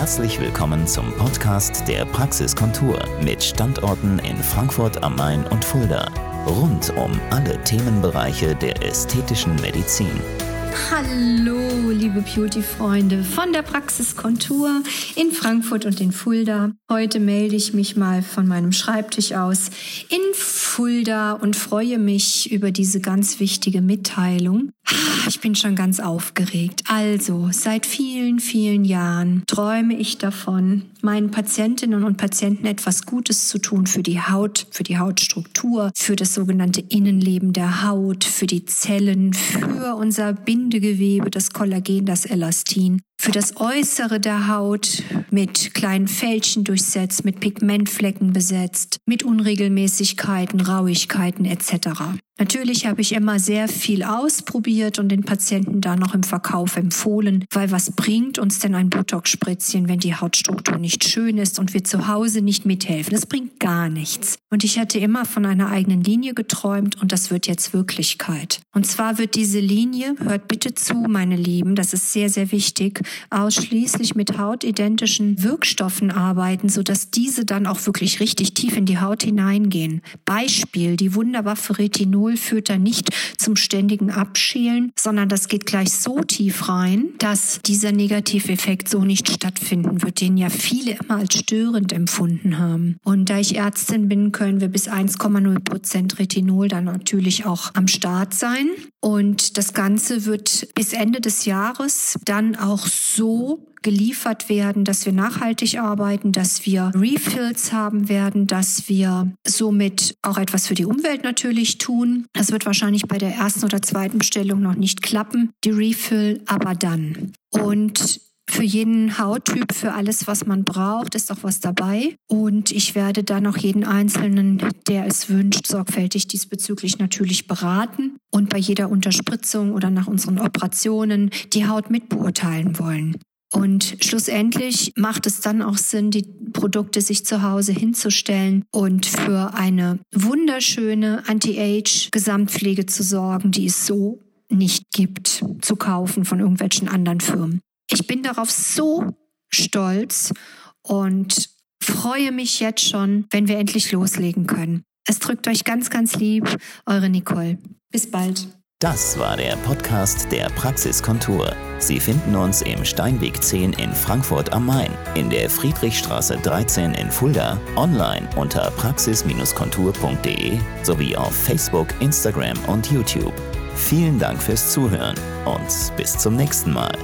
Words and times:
Herzlich 0.00 0.40
willkommen 0.40 0.86
zum 0.86 1.12
Podcast 1.18 1.86
der 1.86 2.06
Praxiskontur 2.06 2.98
mit 3.22 3.44
Standorten 3.44 4.18
in 4.20 4.38
Frankfurt 4.38 5.02
am 5.02 5.14
Main 5.14 5.44
und 5.48 5.62
Fulda. 5.62 6.10
Rund 6.46 6.90
um 6.96 7.20
alle 7.28 7.62
Themenbereiche 7.64 8.54
der 8.54 8.82
ästhetischen 8.82 9.54
Medizin. 9.56 10.08
Hallo, 10.90 11.90
liebe 11.90 12.22
Beauty-Freunde 12.22 13.22
von 13.24 13.52
der 13.52 13.60
Praxiskontur 13.60 14.82
in 15.16 15.32
Frankfurt 15.32 15.84
und 15.84 16.00
in 16.00 16.12
Fulda. 16.12 16.72
Heute 16.90 17.20
melde 17.20 17.56
ich 17.56 17.74
mich 17.74 17.94
mal 17.94 18.22
von 18.22 18.48
meinem 18.48 18.72
Schreibtisch 18.72 19.32
aus 19.32 19.68
in 20.08 20.32
Fulda 20.32 21.32
und 21.32 21.56
freue 21.56 21.98
mich 21.98 22.50
über 22.50 22.70
diese 22.70 23.00
ganz 23.00 23.38
wichtige 23.38 23.82
Mitteilung. 23.82 24.70
Ich 25.28 25.40
bin 25.40 25.54
schon 25.54 25.76
ganz 25.76 26.00
aufgeregt. 26.00 26.82
Also, 26.88 27.50
seit 27.52 27.86
vielen, 27.86 28.40
vielen 28.40 28.84
Jahren 28.84 29.44
träume 29.46 29.94
ich 29.94 30.18
davon, 30.18 30.82
meinen 31.02 31.30
Patientinnen 31.30 32.04
und 32.04 32.16
Patienten 32.16 32.66
etwas 32.66 33.06
Gutes 33.06 33.48
zu 33.48 33.58
tun 33.58 33.86
für 33.86 34.02
die 34.02 34.20
Haut, 34.20 34.66
für 34.70 34.82
die 34.82 34.98
Hautstruktur, 34.98 35.90
für 35.96 36.16
das 36.16 36.34
sogenannte 36.34 36.80
Innenleben 36.80 37.52
der 37.52 37.84
Haut, 37.84 38.24
für 38.24 38.46
die 38.46 38.64
Zellen, 38.64 39.32
für 39.32 39.94
unser 39.94 40.32
Bindegewebe, 40.32 41.30
das 41.30 41.50
Kollagen, 41.50 42.06
das 42.06 42.24
Elastin 42.26 43.02
für 43.20 43.32
das 43.32 43.58
Äußere 43.58 44.18
der 44.18 44.48
Haut 44.48 45.02
mit 45.30 45.74
kleinen 45.74 46.08
Fältchen 46.08 46.64
durchsetzt, 46.64 47.22
mit 47.22 47.38
Pigmentflecken 47.38 48.32
besetzt, 48.32 48.96
mit 49.04 49.22
Unregelmäßigkeiten, 49.22 50.62
Rauigkeiten 50.62 51.44
etc. 51.44 52.16
Natürlich 52.40 52.86
habe 52.86 53.02
ich 53.02 53.12
immer 53.12 53.38
sehr 53.38 53.68
viel 53.68 54.02
ausprobiert 54.02 54.98
und 54.98 55.10
den 55.10 55.24
Patienten 55.24 55.82
da 55.82 55.94
noch 55.94 56.14
im 56.14 56.22
Verkauf 56.22 56.76
empfohlen, 56.76 57.44
weil 57.52 57.70
was 57.70 57.90
bringt 57.90 58.38
uns 58.38 58.60
denn 58.60 58.74
ein 58.74 58.88
Botox-Spritzchen, 58.88 59.88
wenn 59.88 59.98
die 59.98 60.14
Hautstruktur 60.14 60.78
nicht 60.78 61.04
schön 61.04 61.36
ist 61.36 61.58
und 61.58 61.74
wir 61.74 61.84
zu 61.84 62.08
Hause 62.08 62.40
nicht 62.40 62.64
mithelfen? 62.64 63.12
Das 63.12 63.26
bringt 63.26 63.60
gar 63.60 63.90
nichts. 63.90 64.38
Und 64.50 64.64
ich 64.64 64.78
hatte 64.78 64.98
immer 64.98 65.26
von 65.26 65.44
einer 65.44 65.68
eigenen 65.68 66.02
Linie 66.02 66.32
geträumt 66.32 67.00
und 67.02 67.12
das 67.12 67.30
wird 67.30 67.46
jetzt 67.46 67.74
Wirklichkeit. 67.74 68.62
Und 68.72 68.86
zwar 68.86 69.18
wird 69.18 69.34
diese 69.34 69.60
Linie, 69.60 70.14
hört 70.20 70.48
bitte 70.48 70.74
zu, 70.74 70.94
meine 70.94 71.36
Lieben, 71.36 71.74
das 71.74 71.92
ist 71.92 72.10
sehr, 72.10 72.30
sehr 72.30 72.52
wichtig, 72.52 73.02
ausschließlich 73.30 74.14
mit 74.14 74.38
hautidentischen 74.38 75.42
Wirkstoffen 75.42 76.10
arbeiten, 76.10 76.68
sodass 76.68 77.10
diese 77.10 77.44
dann 77.44 77.66
auch 77.66 77.86
wirklich 77.86 78.20
richtig 78.20 78.54
tief 78.54 78.76
in 78.76 78.86
die 78.86 78.98
Haut 78.98 79.22
hineingehen. 79.22 80.02
Beispiel, 80.24 80.96
die 80.96 81.14
Wunderwaffe 81.14 81.78
Retinol 81.78 82.36
führt 82.36 82.68
da 82.68 82.78
nicht 82.78 83.10
zum 83.38 83.56
ständigen 83.56 84.10
Abschälen, 84.10 84.92
sondern 84.98 85.28
das 85.28 85.48
geht 85.48 85.66
gleich 85.66 85.92
so 85.92 86.20
tief 86.20 86.68
rein, 86.68 87.10
dass 87.18 87.60
dieser 87.64 87.92
Negativeffekt 87.92 88.88
so 88.88 89.04
nicht 89.04 89.30
stattfinden 89.30 90.02
wird, 90.02 90.20
den 90.20 90.36
ja 90.36 90.50
viele 90.50 90.92
immer 90.92 91.16
als 91.16 91.38
störend 91.38 91.92
empfunden 91.92 92.58
haben. 92.58 92.96
Und 93.04 93.30
da 93.30 93.38
ich 93.38 93.56
Ärztin 93.56 94.08
bin, 94.08 94.32
können 94.32 94.60
wir 94.60 94.68
bis 94.68 94.88
1,0 94.88 95.60
Prozent 95.60 96.18
Retinol 96.18 96.68
dann 96.68 96.84
natürlich 96.84 97.46
auch 97.46 97.74
am 97.74 97.88
Start 97.88 98.34
sein. 98.34 98.68
Und 99.00 99.56
das 99.56 99.72
Ganze 99.72 100.26
wird 100.26 100.68
bis 100.74 100.92
Ende 100.92 101.20
des 101.20 101.46
Jahres 101.46 102.18
dann 102.24 102.56
auch 102.56 102.86
so 103.00 103.66
geliefert 103.82 104.48
werden, 104.48 104.84
dass 104.84 105.06
wir 105.06 105.12
nachhaltig 105.12 105.78
arbeiten, 105.78 106.32
dass 106.32 106.66
wir 106.66 106.92
Refills 106.94 107.72
haben 107.72 108.08
werden, 108.08 108.46
dass 108.46 108.88
wir 108.88 109.32
somit 109.46 110.16
auch 110.22 110.36
etwas 110.36 110.66
für 110.66 110.74
die 110.74 110.84
Umwelt 110.84 111.24
natürlich 111.24 111.78
tun. 111.78 112.26
Das 112.34 112.52
wird 112.52 112.66
wahrscheinlich 112.66 113.06
bei 113.08 113.16
der 113.16 113.34
ersten 113.34 113.64
oder 113.64 113.80
zweiten 113.80 114.18
Bestellung 114.18 114.60
noch 114.60 114.74
nicht 114.76 115.00
klappen, 115.00 115.52
die 115.64 115.70
Refill, 115.70 116.42
aber 116.46 116.74
dann. 116.74 117.32
Und 117.50 118.20
für 118.50 118.62
jeden 118.62 119.18
Hauttyp, 119.18 119.72
für 119.72 119.92
alles, 119.92 120.26
was 120.26 120.46
man 120.46 120.64
braucht, 120.64 121.14
ist 121.14 121.30
auch 121.30 121.42
was 121.42 121.60
dabei. 121.60 122.16
Und 122.28 122.70
ich 122.70 122.94
werde 122.94 123.24
dann 123.24 123.46
auch 123.46 123.56
jeden 123.56 123.84
Einzelnen, 123.84 124.62
der 124.88 125.06
es 125.06 125.28
wünscht, 125.28 125.66
sorgfältig 125.66 126.28
diesbezüglich 126.28 126.98
natürlich 126.98 127.46
beraten 127.46 128.16
und 128.30 128.48
bei 128.48 128.58
jeder 128.58 128.90
Unterspritzung 128.90 129.72
oder 129.72 129.90
nach 129.90 130.06
unseren 130.06 130.38
Operationen 130.38 131.30
die 131.52 131.66
Haut 131.66 131.90
mitbeurteilen 131.90 132.78
wollen. 132.78 133.16
Und 133.52 133.96
schlussendlich 134.00 134.92
macht 134.96 135.26
es 135.26 135.40
dann 135.40 135.60
auch 135.60 135.76
Sinn, 135.76 136.10
die 136.10 136.22
Produkte 136.52 137.00
sich 137.00 137.26
zu 137.26 137.42
Hause 137.42 137.72
hinzustellen 137.72 138.64
und 138.70 139.06
für 139.06 139.54
eine 139.54 139.98
wunderschöne 140.14 141.24
Anti-Age-Gesamtpflege 141.26 142.86
zu 142.86 143.02
sorgen, 143.02 143.50
die 143.50 143.66
es 143.66 143.86
so 143.86 144.20
nicht 144.48 144.84
gibt, 144.92 145.44
zu 145.60 145.76
kaufen 145.76 146.24
von 146.24 146.40
irgendwelchen 146.40 146.88
anderen 146.88 147.20
Firmen. 147.20 147.60
Ich 147.92 148.06
bin 148.06 148.22
darauf 148.22 148.50
so 148.50 149.14
stolz 149.48 150.32
und 150.82 151.50
freue 151.82 152.32
mich 152.32 152.60
jetzt 152.60 152.88
schon, 152.88 153.26
wenn 153.30 153.48
wir 153.48 153.58
endlich 153.58 153.90
loslegen 153.92 154.46
können. 154.46 154.84
Es 155.06 155.18
drückt 155.18 155.48
euch 155.48 155.64
ganz, 155.64 155.90
ganz 155.90 156.14
lieb, 156.16 156.56
eure 156.86 157.08
Nicole. 157.08 157.58
Bis 157.90 158.08
bald. 158.10 158.46
Das 158.82 159.18
war 159.18 159.36
der 159.36 159.56
Podcast 159.56 160.32
der 160.32 160.48
Praxiskontur. 160.50 161.54
Sie 161.78 162.00
finden 162.00 162.34
uns 162.34 162.62
im 162.62 162.82
Steinweg 162.82 163.42
10 163.42 163.74
in 163.74 163.92
Frankfurt 163.92 164.54
am 164.54 164.64
Main, 164.64 164.90
in 165.14 165.28
der 165.28 165.50
Friedrichstraße 165.50 166.38
13 166.38 166.94
in 166.94 167.10
Fulda, 167.10 167.60
online 167.76 168.26
unter 168.36 168.70
praxis-kontur.de 168.70 170.58
sowie 170.82 171.14
auf 171.14 171.34
Facebook, 171.34 171.88
Instagram 172.00 172.58
und 172.68 172.90
YouTube. 172.90 173.34
Vielen 173.74 174.18
Dank 174.18 174.42
fürs 174.42 174.72
Zuhören 174.72 175.16
und 175.44 175.96
bis 175.96 176.16
zum 176.16 176.36
nächsten 176.36 176.72
Mal. 176.72 176.96